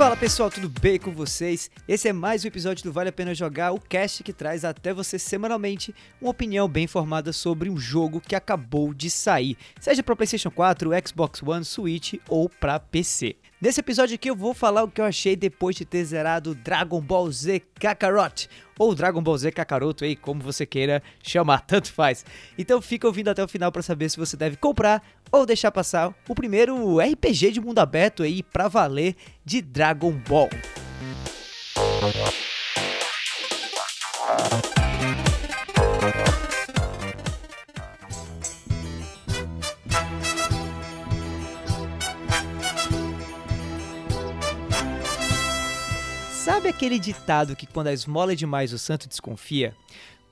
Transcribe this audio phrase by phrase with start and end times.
[0.00, 1.70] Fala pessoal, tudo bem com vocês?
[1.86, 4.94] Esse é mais um episódio do Vale a Pena Jogar, o cast que traz até
[4.94, 10.16] você semanalmente uma opinião bem informada sobre um jogo que acabou de sair, seja para
[10.16, 13.36] PlayStation 4, Xbox One, Switch ou para PC.
[13.60, 16.98] Nesse episódio aqui eu vou falar o que eu achei depois de ter zerado Dragon
[16.98, 22.24] Ball Z Kakarot, ou Dragon Ball Z Kakaroto aí, como você queira chamar, tanto faz.
[22.56, 26.14] Então fica ouvindo até o final para saber se você deve comprar ou deixar passar
[26.26, 30.48] o primeiro RPG de mundo aberto aí pra valer de Dragon Ball.
[46.70, 49.74] Aquele ditado que quando a esmola é demais o santo desconfia?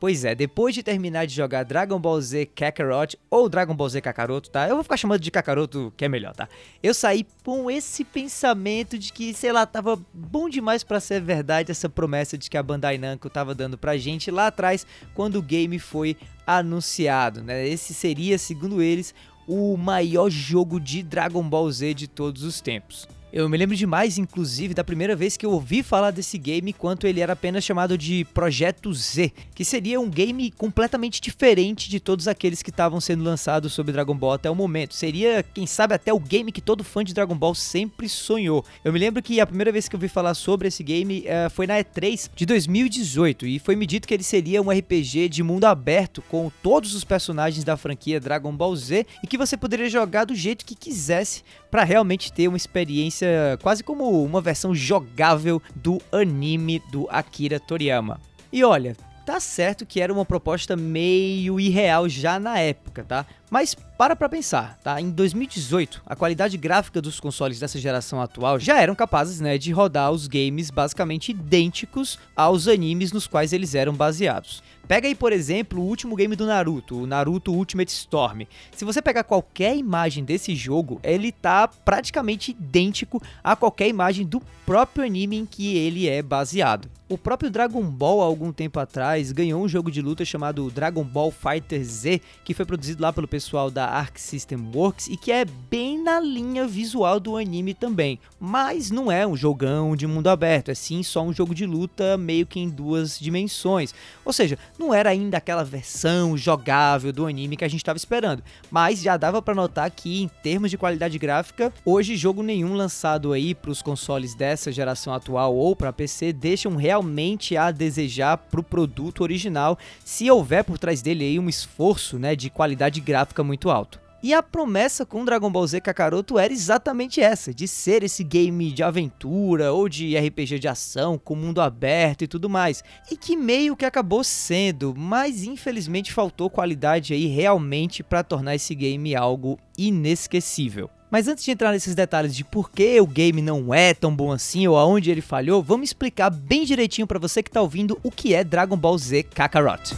[0.01, 4.01] Pois é, depois de terminar de jogar Dragon Ball Z Kakarot ou Dragon Ball Z
[4.01, 4.69] Kakaroto, tá?
[4.69, 6.49] Eu vou ficar chamando de Kakaroto, que é melhor, tá?
[6.81, 11.73] Eu saí com esse pensamento de que, sei lá, tava bom demais para ser verdade
[11.73, 15.43] essa promessa de que a Bandai Namco tava dando pra gente lá atrás quando o
[15.43, 16.17] game foi
[16.47, 17.67] anunciado, né?
[17.67, 19.13] Esse seria, segundo eles,
[19.49, 23.09] o maior jogo de Dragon Ball Z de todos os tempos.
[23.31, 27.07] Eu me lembro demais, inclusive, da primeira vez que eu ouvi falar desse game enquanto
[27.07, 32.27] ele era apenas chamado de Projeto Z, que seria um game completamente diferente de todos
[32.27, 34.95] aqueles que estavam sendo lançados sobre Dragon Ball até o momento.
[34.95, 38.65] Seria, quem sabe, até o game que todo fã de Dragon Ball sempre sonhou.
[38.83, 41.51] Eu me lembro que a primeira vez que eu ouvi falar sobre esse game uh,
[41.51, 45.43] foi na E3 de 2018 e foi me dito que ele seria um RPG de
[45.43, 49.91] mundo aberto com todos os personagens da franquia Dragon Ball Z e que você poderia
[49.91, 55.63] jogar do jeito que quisesse para realmente ter uma experiência quase como uma versão jogável
[55.75, 58.21] do anime do Akira Toriyama.
[58.53, 58.97] E olha,
[59.29, 63.27] tá certo que era uma proposta meio irreal já na época, tá?
[63.51, 64.99] Mas para pra pensar, tá?
[64.99, 69.71] Em 2018, a qualidade gráfica dos consoles dessa geração atual já eram capazes, né, de
[69.71, 74.63] rodar os games basicamente idênticos aos animes nos quais eles eram baseados.
[74.89, 78.45] Pega aí, por exemplo, o último game do Naruto, o Naruto Ultimate Storm.
[78.75, 84.41] Se você pegar qualquer imagem desse jogo, ele tá praticamente idêntico a qualquer imagem do
[84.65, 86.89] próprio anime em que ele é baseado.
[87.09, 91.03] O próprio Dragon Ball, há algum tempo atrás, ganhou um jogo de luta chamado Dragon
[91.03, 95.33] Ball Fighter Z, que foi produzido lá pelo pessoal da Arc System Works e que
[95.33, 98.21] é bem na linha visual do anime também.
[98.39, 102.19] Mas não é um jogão de mundo aberto, é sim só um jogo de luta
[102.19, 103.95] meio que em duas dimensões.
[104.23, 108.43] Ou seja, não era ainda aquela versão jogável do anime que a gente estava esperando,
[108.71, 113.33] mas já dava para notar que em termos de qualidade gráfica, hoje jogo nenhum lançado
[113.33, 118.61] aí para os consoles dessa geração atual ou para PC deixam realmente a desejar para
[118.61, 123.43] o produto original, se houver por trás dele aí um esforço, né, de qualidade gráfica
[123.43, 124.08] muito alto.
[124.21, 128.73] E a promessa com Dragon Ball Z Kakaroto era exatamente essa, de ser esse game
[128.73, 132.83] de aventura ou de RPG de ação com mundo aberto e tudo mais.
[133.13, 138.75] E que meio que acabou sendo, mas infelizmente faltou qualidade aí realmente para tornar esse
[138.75, 140.91] game algo inesquecível.
[141.11, 144.33] Mas antes de entrar nesses detalhes de por que o game não é tão bom
[144.33, 148.11] assim ou aonde ele falhou, vamos explicar bem direitinho para você que está ouvindo o
[148.11, 149.95] que é Dragon Ball Z Kakarot.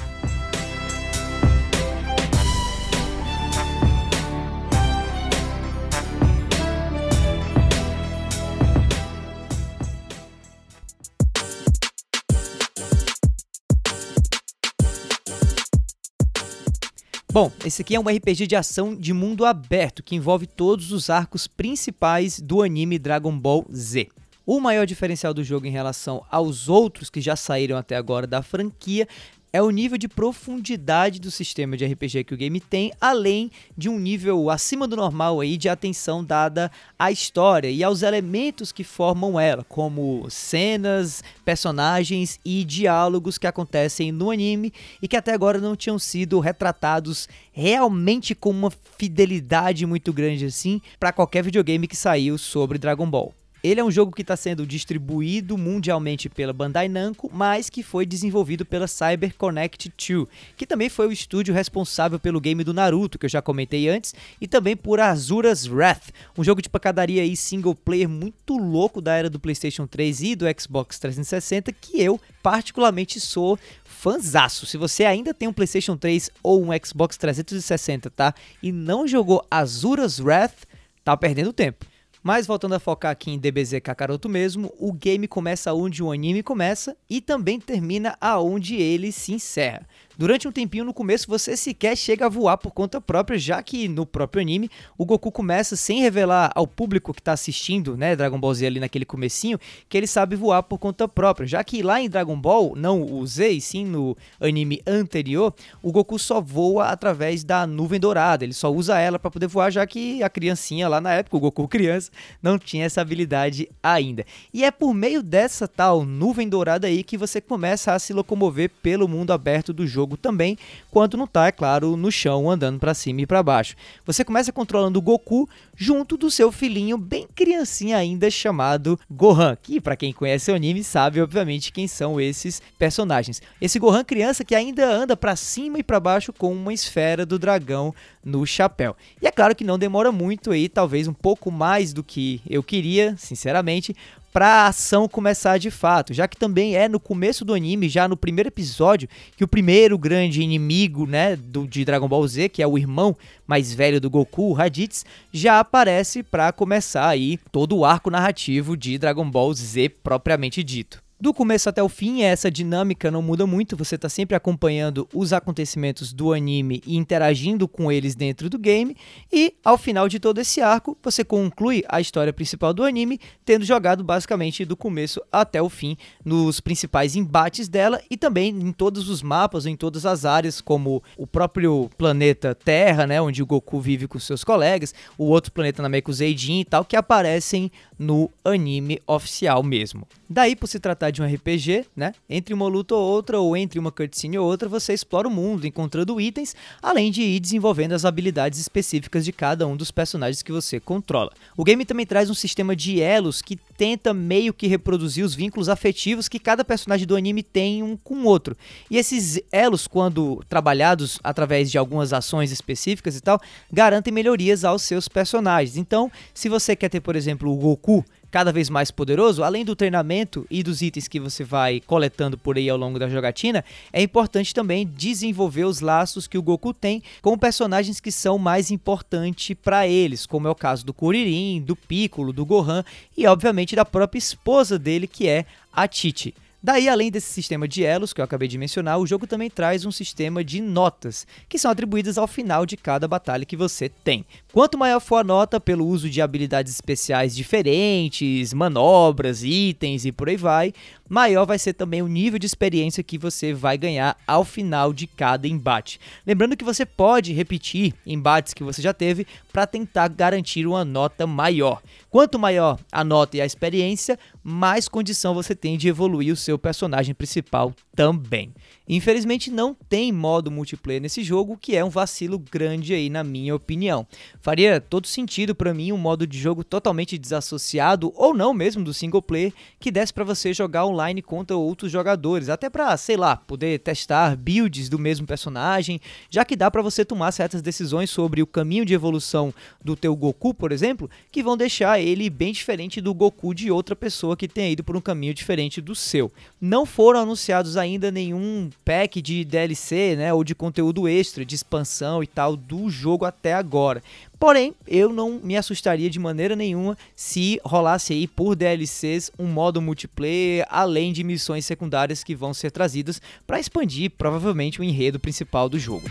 [17.32, 21.08] Bom, esse aqui é um RPG de ação de mundo aberto que envolve todos os
[21.08, 24.08] arcos principais do anime Dragon Ball Z.
[24.44, 28.42] O maior diferencial do jogo em relação aos outros que já saíram até agora da
[28.42, 29.06] franquia
[29.52, 33.88] é o nível de profundidade do sistema de RPG que o game tem, além de
[33.88, 38.84] um nível acima do normal aí de atenção dada à história e aos elementos que
[38.84, 44.72] formam ela, como cenas, personagens e diálogos que acontecem no anime
[45.02, 50.80] e que até agora não tinham sido retratados realmente com uma fidelidade muito grande assim
[50.98, 53.39] para qualquer videogame que saiu sobre Dragon Ball.
[53.62, 58.06] Ele é um jogo que está sendo distribuído mundialmente pela Bandai Namco, mas que foi
[58.06, 60.26] desenvolvido pela Cyber Connect 2,
[60.56, 64.14] que também foi o estúdio responsável pelo game do Naruto, que eu já comentei antes,
[64.40, 66.08] e também por Azura's Wrath,
[66.38, 70.34] um jogo de pancadaria e single player muito louco da era do PlayStation 3 e
[70.34, 74.64] do Xbox 360, que eu particularmente sou fanzaço.
[74.64, 78.34] Se você ainda tem um PlayStation 3 ou um Xbox 360, tá?
[78.62, 80.64] E não jogou Azura's Wrath,
[81.04, 81.89] tá perdendo tempo.
[82.22, 86.42] Mas voltando a focar aqui em DBZ Kakaroto mesmo, o game começa onde o anime
[86.42, 89.86] começa e também termina aonde ele se encerra.
[90.20, 93.88] Durante um tempinho no começo você sequer chega a voar por conta própria, já que
[93.88, 98.38] no próprio anime o Goku começa sem revelar ao público que está assistindo, né, Dragon
[98.38, 99.58] Ball Z ali naquele comecinho,
[99.88, 103.26] que ele sabe voar por conta própria, já que lá em Dragon Ball, não o
[103.26, 108.52] Z, e sim no anime anterior, o Goku só voa através da nuvem dourada, ele
[108.52, 111.66] só usa ela para poder voar, já que a criancinha lá na época, o Goku
[111.66, 112.10] criança,
[112.42, 114.26] não tinha essa habilidade ainda.
[114.52, 118.70] E é por meio dessa tal nuvem dourada aí que você começa a se locomover
[118.82, 120.56] pelo mundo aberto do jogo também,
[120.90, 123.74] quando não tá, é claro, no chão andando para cima e para baixo.
[124.04, 129.80] Você começa controlando o Goku junto do seu filhinho bem criancinha ainda chamado Gohan, que
[129.80, 133.40] para quem conhece o anime sabe obviamente quem são esses personagens.
[133.60, 137.38] Esse Gohan criança que ainda anda para cima e para baixo com uma esfera do
[137.38, 138.96] dragão no chapéu.
[139.20, 142.62] E é claro que não demora muito aí, talvez um pouco mais do que eu
[142.62, 143.94] queria, sinceramente,
[144.32, 148.06] para a ação começar de fato, já que também é no começo do anime, já
[148.06, 152.62] no primeiro episódio, que o primeiro grande inimigo, né, do, de Dragon Ball Z, que
[152.62, 153.16] é o irmão
[153.46, 158.76] mais velho do Goku, o Raditz, já aparece para começar aí todo o arco narrativo
[158.76, 161.09] de Dragon Ball Z propriamente dito.
[161.20, 165.34] Do começo até o fim, essa dinâmica não muda muito, você está sempre acompanhando os
[165.34, 168.96] acontecimentos do anime e interagindo com eles dentro do game,
[169.30, 173.66] e ao final de todo esse arco, você conclui a história principal do anime, tendo
[173.66, 175.94] jogado basicamente do começo até o fim
[176.24, 181.02] nos principais embates dela e também em todos os mapas, em todas as áreas, como
[181.18, 185.82] o próprio planeta Terra, né, onde o Goku vive com seus colegas, o outro planeta
[185.82, 190.08] Namekuseidin e tal, que aparecem no anime oficial mesmo.
[190.26, 192.12] Daí, por se tratar de um RPG, né?
[192.28, 195.66] Entre uma luta ou outra, ou entre uma cutscene ou outra, você explora o mundo,
[195.66, 200.52] encontrando itens, além de ir desenvolvendo as habilidades específicas de cada um dos personagens que
[200.52, 201.30] você controla.
[201.56, 205.68] O game também traz um sistema de elos que tenta meio que reproduzir os vínculos
[205.68, 208.56] afetivos que cada personagem do anime tem um com o outro.
[208.90, 213.40] E esses elos, quando trabalhados através de algumas ações específicas e tal,
[213.72, 215.76] garantem melhorias aos seus personagens.
[215.76, 219.76] Então, se você quer ter, por exemplo, o Goku cada vez mais poderoso, além do
[219.76, 224.02] treinamento e dos itens que você vai coletando por aí ao longo da jogatina, é
[224.02, 229.56] importante também desenvolver os laços que o Goku tem com personagens que são mais importantes
[229.62, 232.84] para eles, como é o caso do Kuririn, do Piccolo, do Gohan
[233.16, 236.34] e obviamente da própria esposa dele que é a Titi.
[236.62, 239.86] Daí, além desse sistema de elos que eu acabei de mencionar, o jogo também traz
[239.86, 244.26] um sistema de notas, que são atribuídas ao final de cada batalha que você tem.
[244.52, 250.28] Quanto maior for a nota pelo uso de habilidades especiais diferentes, manobras, itens e por
[250.28, 250.74] aí vai,
[251.10, 255.08] maior vai ser também o nível de experiência que você vai ganhar ao final de
[255.08, 255.98] cada embate.
[256.24, 261.26] Lembrando que você pode repetir embates que você já teve para tentar garantir uma nota
[261.26, 261.82] maior.
[262.08, 266.56] Quanto maior a nota e a experiência, mais condição você tem de evoluir o seu
[266.56, 268.54] personagem principal também.
[268.88, 273.54] Infelizmente não tem modo multiplayer nesse jogo, que é um vacilo grande aí na minha
[273.54, 274.06] opinião.
[274.40, 278.94] Faria todo sentido para mim um modo de jogo totalmente desassociado ou não mesmo do
[278.94, 283.36] single player que desse para você jogar online contra outros jogadores, até para, sei lá,
[283.36, 288.42] poder testar builds do mesmo personagem, já que dá para você tomar certas decisões sobre
[288.42, 289.52] o caminho de evolução
[289.84, 293.96] do teu Goku, por exemplo, que vão deixar ele bem diferente do Goku de outra
[293.96, 296.30] pessoa que tenha ido por um caminho diferente do seu.
[296.60, 302.22] Não foram anunciados ainda nenhum pack de DLC, né, ou de conteúdo extra, de expansão
[302.22, 304.02] e tal do jogo até agora.
[304.40, 309.82] Porém, eu não me assustaria de maneira nenhuma se rolasse aí por DLCs um modo
[309.82, 315.68] multiplayer, além de missões secundárias que vão ser trazidas para expandir provavelmente o enredo principal
[315.68, 316.08] do jogo.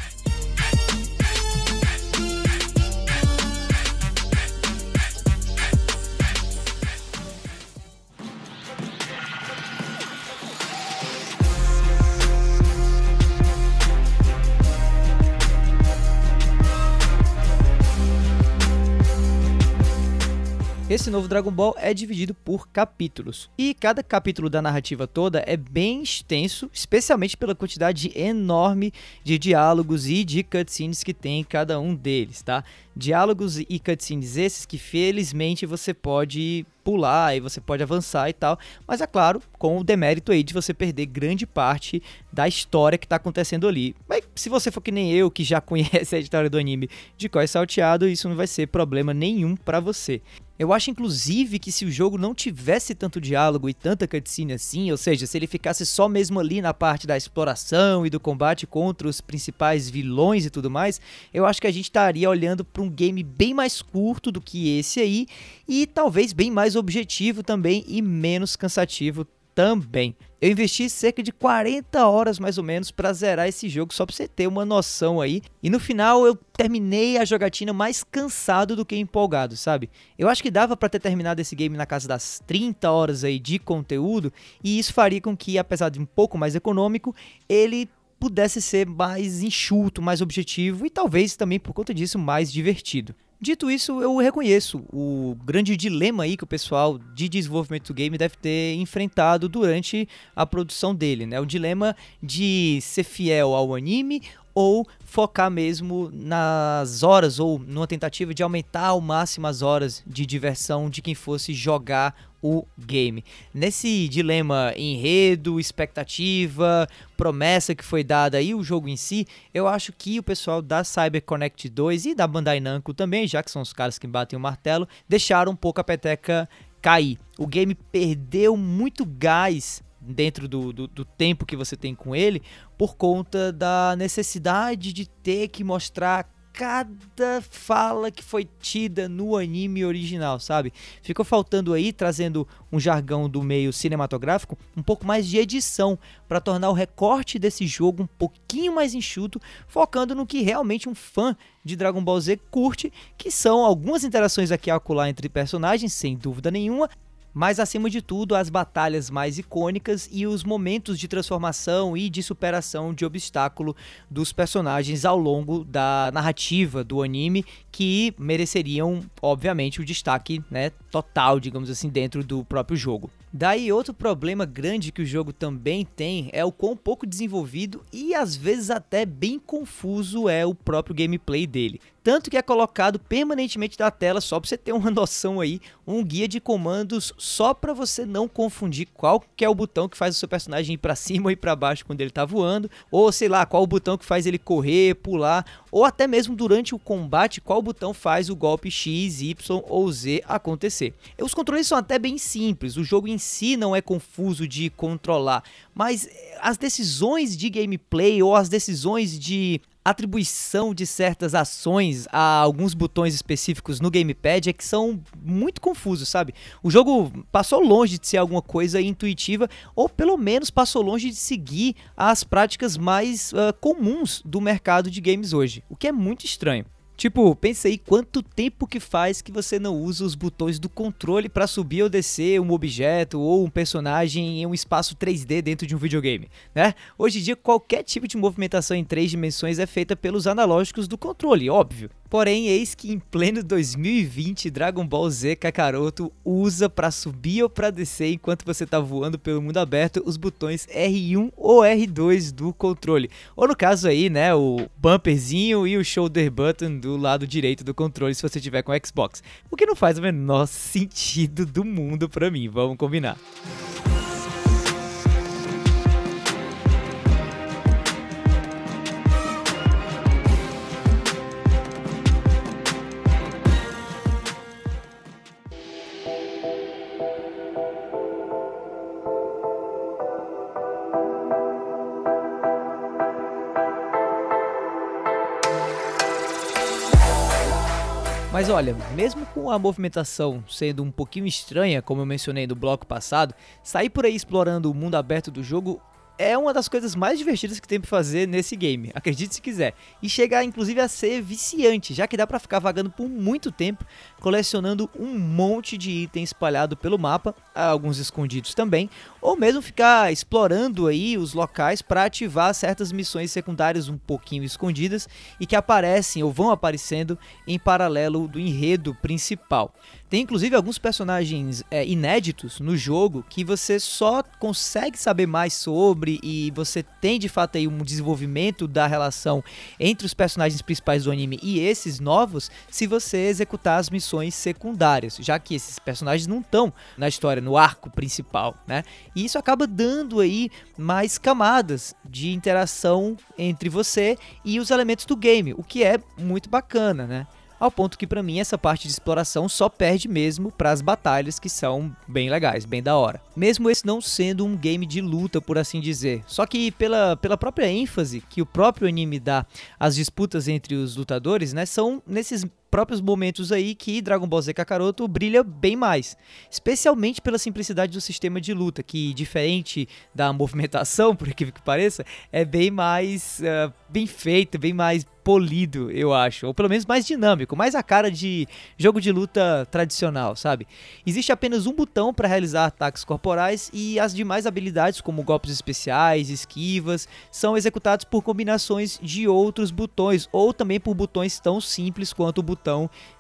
[21.09, 23.49] Esse novo Dragon Ball é dividido por capítulos.
[23.57, 30.07] E cada capítulo da narrativa toda é bem extenso, especialmente pela quantidade enorme de diálogos
[30.07, 32.63] e de cutscenes que tem em cada um deles, tá?
[32.95, 38.59] Diálogos e cutscenes esses que felizmente você pode pular e você pode avançar e tal,
[38.87, 43.07] mas é claro, com o demérito aí de você perder grande parte da história que
[43.07, 43.95] está acontecendo ali.
[44.07, 46.87] Mas se você for que nem eu, que já conhece a história do anime
[47.17, 50.21] de Koi Salteado, isso não vai ser problema nenhum para você.
[50.59, 54.91] Eu acho, inclusive, que se o jogo não tivesse tanto diálogo e tanta cutscene assim,
[54.91, 58.67] ou seja, se ele ficasse só mesmo ali na parte da exploração e do combate
[58.67, 60.99] contra os principais vilões e tudo mais,
[61.33, 64.77] eu acho que a gente estaria olhando para um game bem mais curto do que
[64.77, 65.27] esse aí
[65.65, 69.25] e talvez bem mais objetivo também e menos cansativo
[69.59, 70.15] também.
[70.39, 74.15] Eu investi cerca de 40 horas mais ou menos para zerar esse jogo, só pra
[74.15, 75.41] você ter uma noção aí.
[75.61, 79.89] E no final eu terminei a jogatina mais cansado do que empolgado, sabe?
[80.17, 83.37] Eu acho que dava para ter terminado esse game na casa das 30 horas aí
[83.37, 84.31] de conteúdo,
[84.63, 87.13] e isso faria com que, apesar de um pouco mais econômico,
[87.49, 93.13] ele pudesse ser mais enxuto, mais objetivo e talvez também por conta disso mais divertido.
[93.41, 98.17] Dito isso, eu reconheço o grande dilema aí que o pessoal de desenvolvimento do game
[98.17, 101.39] deve ter enfrentado durante a produção dele, né?
[101.39, 104.21] O dilema de ser fiel ao anime
[104.53, 110.25] ou focar mesmo nas horas ou numa tentativa de aumentar ao máximo as horas de
[110.25, 113.23] diversão de quem fosse jogar o game.
[113.53, 116.87] Nesse dilema enredo, expectativa,
[117.17, 120.83] promessa que foi dada aí o jogo em si, eu acho que o pessoal da
[120.83, 124.41] CyberConnect 2 e da Bandai Namco também, já que são os caras que batem o
[124.41, 126.47] martelo, deixaram um pouco a peteca
[126.81, 127.17] cair.
[127.37, 132.41] O game perdeu muito gás dentro do, do, do, tempo que você tem com ele,
[132.77, 136.29] por conta da necessidade de ter que mostrar
[136.59, 140.73] cada fala que foi tida no anime original, sabe?
[141.01, 146.41] Ficou faltando aí, trazendo um jargão do meio cinematográfico, um pouco mais de edição para
[146.41, 151.33] tornar o recorte desse jogo um pouquinho mais enxuto, focando no que realmente um fã
[151.63, 156.17] de Dragon Ball Z curte, que são algumas interações aqui a acolá entre personagens, sem
[156.17, 156.89] dúvida nenhuma,
[157.33, 162.23] mas acima de tudo as batalhas mais icônicas e os momentos de transformação e de
[162.23, 163.75] superação de obstáculo
[164.09, 171.39] dos personagens ao longo da narrativa do anime que mereceriam, obviamente, o destaque né, total,
[171.39, 173.09] digamos assim, dentro do próprio jogo.
[173.31, 178.15] Daí outro problema grande que o jogo também tem é o quão pouco desenvolvido e
[178.15, 181.79] às vezes até bem confuso é o próprio gameplay dele.
[182.01, 186.03] Tanto que é colocado permanentemente na tela, só para você ter uma noção aí, um
[186.03, 190.15] guia de comandos só para você não confundir qual que é o botão que faz
[190.15, 193.11] o seu personagem ir para cima ou ir para baixo quando ele tá voando, ou
[193.11, 196.79] sei lá, qual o botão que faz ele correr, pular, ou até mesmo durante o
[196.79, 200.95] combate, qual botão faz o golpe X, Y ou Z acontecer.
[201.21, 205.43] Os controles são até bem simples, o jogo em si não é confuso de controlar,
[205.73, 212.39] mas eh, as decisões de gameplay ou as decisões de atribuição de certas ações a
[212.39, 216.33] alguns botões específicos no gamepad é que são muito confusos, sabe?
[216.61, 221.15] O jogo passou longe de ser alguma coisa intuitiva ou pelo menos passou longe de
[221.15, 226.25] seguir as práticas mais uh, comuns do mercado de games hoje, o que é muito
[226.25, 226.65] estranho.
[226.99, 231.29] Tipo, pensa aí quanto tempo que faz que você não usa os botões do controle
[231.29, 235.73] para subir ou descer um objeto ou um personagem em um espaço 3D dentro de
[235.73, 236.73] um videogame, né?
[236.97, 240.97] Hoje em dia qualquer tipo de movimentação em três dimensões é feita pelos analógicos do
[240.97, 241.89] controle, óbvio.
[242.09, 247.69] Porém, eis que em pleno 2020, Dragon Ball Z Kakaroto usa para subir ou para
[247.69, 253.11] descer enquanto você tá voando pelo mundo aberto os botões R1 ou R2 do controle.
[253.35, 257.75] Ou no caso aí, né, o bumperzinho e o shoulder button do lado direito do
[257.75, 259.21] controle se você tiver com Xbox.
[259.51, 263.19] O que não faz o menor sentido do mundo para mim, vamos combinar.
[288.39, 292.85] Mas olha, mesmo com a movimentação sendo um pouquinho estranha, como eu mencionei no bloco
[292.85, 295.81] passado, sair por aí explorando o mundo aberto do jogo
[296.19, 299.73] é uma das coisas mais divertidas que tem para fazer nesse game, acredite se quiser.
[300.03, 303.85] E chegar inclusive a ser viciante, já que dá para ficar vagando por muito tempo,
[304.19, 308.89] colecionando um monte de itens espalhado pelo mapa, alguns escondidos também,
[309.21, 315.07] ou mesmo ficar explorando aí os locais para ativar certas missões secundárias um pouquinho escondidas
[315.39, 319.73] e que aparecem ou vão aparecendo em paralelo do enredo principal.
[320.09, 326.08] Tem inclusive alguns personagens é, inéditos no jogo que você só consegue saber mais sobre
[326.23, 329.43] e você tem de fato aí um desenvolvimento da relação
[329.79, 335.17] entre os personagens principais do anime e esses novos se você executar as missões secundárias,
[335.19, 338.83] já que esses personagens não estão na história, no arco principal, né?
[339.15, 345.15] E isso acaba dando aí mais camadas de interação entre você e os elementos do
[345.15, 347.27] game, o que é muito bacana, né?
[347.59, 351.39] Ao ponto que para mim essa parte de exploração só perde mesmo para as batalhas
[351.39, 353.21] que são bem legais, bem da hora.
[353.35, 356.23] Mesmo esse não sendo um game de luta, por assim dizer.
[356.27, 359.45] Só que pela, pela própria ênfase que o próprio anime dá
[359.79, 364.53] às disputas entre os lutadores, né, são nesses próprios momentos aí que Dragon Ball Z
[364.53, 366.15] Kakaroto brilha bem mais,
[366.49, 372.05] especialmente pela simplicidade do sistema de luta, que diferente da movimentação, por incrível que pareça,
[372.31, 377.05] é bem mais uh, bem feito, bem mais polido, eu acho, ou pelo menos mais
[377.05, 378.47] dinâmico, mais a cara de
[378.77, 380.65] jogo de luta tradicional, sabe?
[381.05, 386.31] Existe apenas um botão para realizar ataques corporais e as demais habilidades, como golpes especiais,
[386.31, 392.39] esquivas, são executados por combinações de outros botões ou também por botões tão simples quanto
[392.39, 392.58] o botão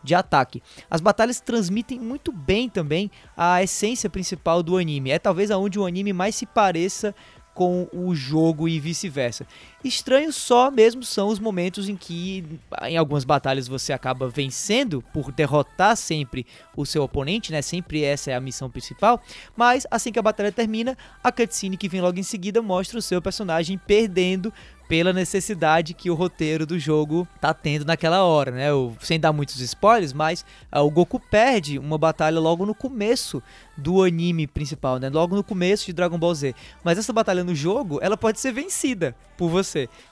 [0.03, 0.61] de ataque.
[0.89, 5.11] As batalhas transmitem muito bem também a essência principal do anime.
[5.11, 7.13] É talvez aonde o anime mais se pareça
[7.53, 9.45] com o jogo e vice-versa.
[9.83, 12.43] Estranhos só mesmo são os momentos em que,
[12.83, 16.45] em algumas batalhas, você acaba vencendo por derrotar sempre
[16.75, 17.61] o seu oponente, né?
[17.61, 19.21] Sempre essa é a missão principal.
[19.55, 23.01] Mas assim que a batalha termina, a cutscene que vem logo em seguida mostra o
[23.01, 24.51] seu personagem perdendo
[24.89, 28.73] pela necessidade que o roteiro do jogo tá tendo naquela hora, né?
[28.73, 30.43] O, sem dar muitos spoilers, mas
[30.75, 33.41] uh, o Goku perde uma batalha logo no começo
[33.77, 35.07] do anime principal, né?
[35.07, 36.55] Logo no começo de Dragon Ball Z.
[36.83, 39.68] Mas essa batalha no jogo, ela pode ser vencida por você.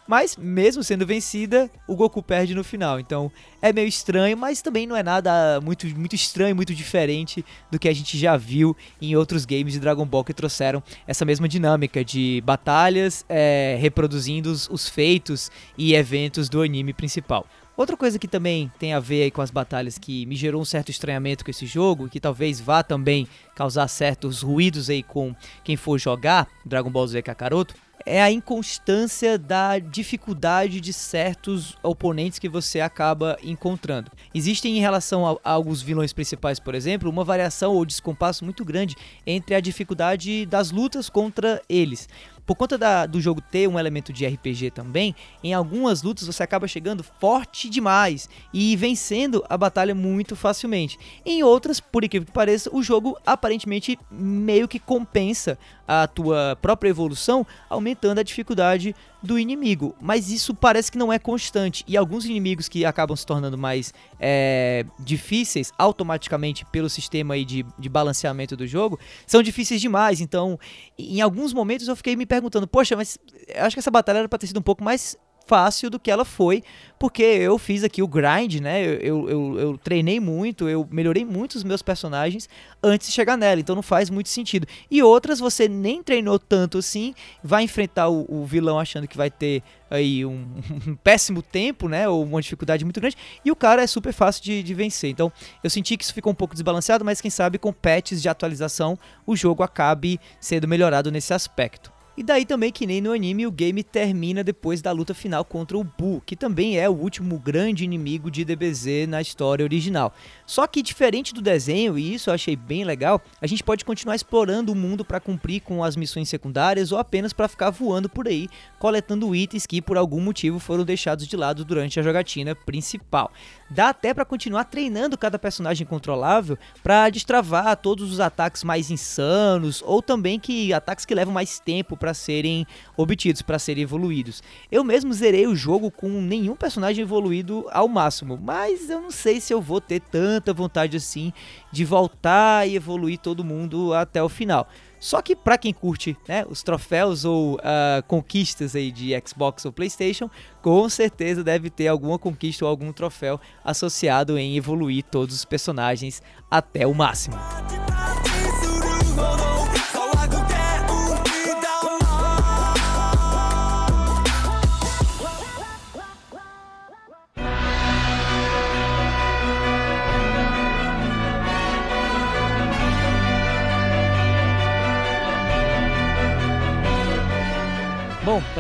[0.08, 3.00] Mas mesmo sendo vencida, o Goku perde no final.
[3.00, 7.80] Então é meio estranho, mas também não é nada muito, muito estranho, muito diferente do
[7.80, 11.48] que a gente já viu em outros games de Dragon Ball que trouxeram essa mesma
[11.48, 17.46] dinâmica de batalhas é, reproduzindo os, os feitos e eventos do anime principal.
[17.78, 20.90] Outra coisa que também tem a ver com as batalhas que me gerou um certo
[20.90, 26.00] estranhamento com esse jogo, que talvez vá também causar certos ruídos aí com quem for
[26.00, 32.80] jogar Dragon Ball Z Kakaroto, é a inconstância da dificuldade de certos oponentes que você
[32.80, 34.12] acaba encontrando.
[34.34, 38.64] Existem em relação a, a alguns vilões principais, por exemplo, uma variação ou descompasso muito
[38.64, 42.08] grande entre a dificuldade das lutas contra eles
[42.48, 45.14] por conta da, do jogo ter um elemento de RPG também,
[45.44, 50.98] em algumas lutas você acaba chegando forte demais e vencendo a batalha muito facilmente.
[51.26, 56.90] Em outras, por incrível que pareça, o jogo aparentemente meio que compensa a tua própria
[56.90, 59.96] evolução, aumentando a dificuldade do inimigo.
[60.00, 61.84] Mas isso parece que não é constante.
[61.88, 67.66] E alguns inimigos que acabam se tornando mais é, difíceis automaticamente pelo sistema aí de,
[67.78, 70.22] de balanceamento do jogo são difíceis demais.
[70.22, 70.60] Então,
[70.98, 74.30] em alguns momentos eu fiquei me perguntando: poxa, mas eu acho que essa batalha era
[74.30, 76.64] pra ter sido um pouco mais fácil do que ela foi,
[77.00, 78.84] porque eu fiz aqui o grind, né?
[78.84, 82.50] Eu, eu, eu, treinei muito, eu melhorei muito os meus personagens
[82.84, 84.68] antes de chegar nela, então não faz muito sentido.
[84.90, 89.32] E outras você nem treinou tanto assim, vai enfrentar o, o vilão achando que vai
[89.32, 90.46] ter aí um,
[90.88, 92.10] um, péssimo tempo, né?
[92.10, 95.10] Ou uma dificuldade muito grande, e o cara é super fácil de, de vencer.
[95.10, 95.32] Então
[95.64, 98.98] eu senti que isso ficou um pouco desbalanceado, mas quem sabe com patches de atualização
[99.26, 101.97] o jogo acabe sendo melhorado nesse aspecto.
[102.18, 105.78] E daí também que nem no anime o game termina depois da luta final contra
[105.78, 110.12] o Buu, que também é o último grande inimigo de DBZ na história original.
[110.44, 114.16] Só que diferente do desenho, e isso eu achei bem legal, a gente pode continuar
[114.16, 118.28] explorando o mundo para cumprir com as missões secundárias ou apenas para ficar voando por
[118.28, 118.50] aí,
[118.80, 123.32] coletando itens que por algum motivo foram deixados de lado durante a jogatina principal.
[123.70, 129.84] Dá até para continuar treinando cada personagem controlável para destravar todos os ataques mais insanos
[129.86, 134.42] ou também que ataques que levam mais tempo para serem obtidos, para serem evoluídos.
[134.72, 139.42] Eu mesmo zerei o jogo com nenhum personagem evoluído ao máximo, mas eu não sei
[139.42, 141.34] se eu vou ter tanta vontade assim
[141.72, 144.68] de voltar e evoluir todo mundo até o final.
[145.00, 149.72] Só que para quem curte né, os troféus ou uh, conquistas aí de Xbox ou
[149.72, 150.30] PlayStation,
[150.62, 156.22] com certeza deve ter alguma conquista ou algum troféu associado em evoluir todos os personagens
[156.50, 157.36] até o máximo.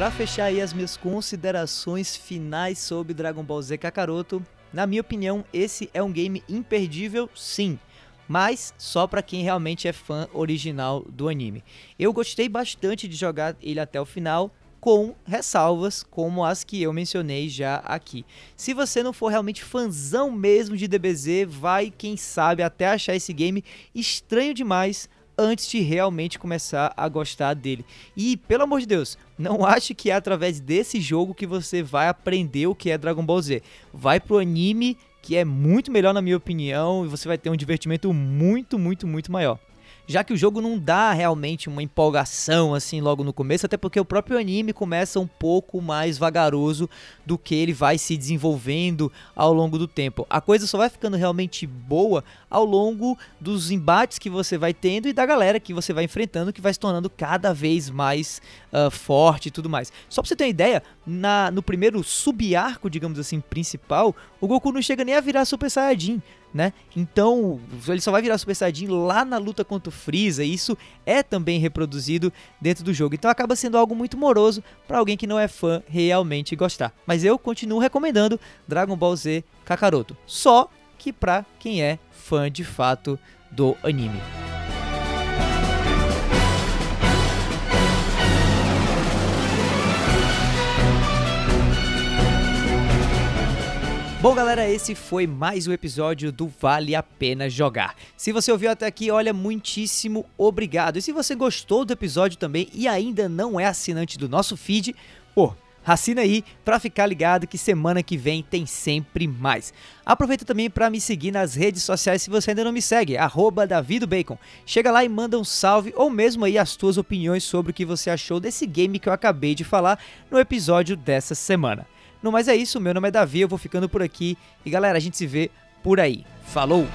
[0.07, 4.41] Para fechar aí as minhas considerações finais sobre Dragon Ball Z Kakaroto,
[4.71, 7.77] na minha opinião, esse é um game imperdível, sim,
[8.25, 11.61] mas só para quem realmente é fã original do anime.
[11.99, 16.93] Eu gostei bastante de jogar ele até o final, com ressalvas como as que eu
[16.93, 18.25] mencionei já aqui.
[18.55, 23.33] Se você não for realmente fãzão mesmo de DBZ, vai, quem sabe, até achar esse
[23.33, 23.61] game
[23.93, 27.85] estranho demais antes de realmente começar a gostar dele.
[28.15, 32.07] E, pelo amor de Deus, não ache que é através desse jogo que você vai
[32.07, 33.61] aprender o que é Dragon Ball Z.
[33.93, 37.55] Vai pro anime, que é muito melhor na minha opinião, e você vai ter um
[37.55, 39.59] divertimento muito, muito, muito maior.
[40.07, 43.99] Já que o jogo não dá realmente uma empolgação assim logo no começo, até porque
[43.99, 46.89] o próprio anime começa um pouco mais vagaroso
[47.25, 50.25] do que ele vai se desenvolvendo ao longo do tempo.
[50.29, 55.09] A coisa só vai ficando realmente boa ao longo dos embates que você vai tendo
[55.09, 58.41] e da galera que você vai enfrentando, que vai se tornando cada vez mais
[58.71, 59.91] uh, forte e tudo mais.
[60.07, 64.71] Só pra você ter uma ideia, na, no primeiro sub-arco, digamos assim, principal, o Goku
[64.71, 66.21] não chega nem a virar Super Saiyajin
[66.53, 66.73] né?
[66.95, 70.77] Então, ele só vai virar Super Saiyajin lá na luta contra o Freeza, e isso
[71.05, 73.15] é também reproduzido dentro do jogo.
[73.15, 76.93] Então acaba sendo algo muito moroso para alguém que não é fã realmente gostar.
[77.05, 82.63] Mas eu continuo recomendando Dragon Ball Z Kakaroto, só que para quem é fã de
[82.63, 83.19] fato
[83.51, 84.19] do anime.
[94.19, 97.95] Bom, galera, esse foi mais um episódio do Vale a Pena Jogar.
[98.17, 100.97] Se você ouviu até aqui, olha, muitíssimo obrigado.
[100.97, 104.95] E se você gostou do episódio também e ainda não é assinante do nosso feed,
[105.35, 105.53] pô,
[105.85, 109.71] assina aí para ficar ligado que semana que vem tem sempre mais.
[110.03, 113.17] Aproveita também para me seguir nas redes sociais se você ainda não me segue,
[113.67, 114.39] @davidobacon.
[114.65, 117.85] Chega lá e manda um salve ou mesmo aí as tuas opiniões sobre o que
[117.85, 119.99] você achou desse game que eu acabei de falar
[120.31, 121.85] no episódio dessa semana.
[122.21, 124.97] No mais é isso, meu nome é Davi, eu vou ficando por aqui e galera,
[124.97, 125.51] a gente se vê
[125.83, 126.25] por aí.
[126.45, 126.87] Falou!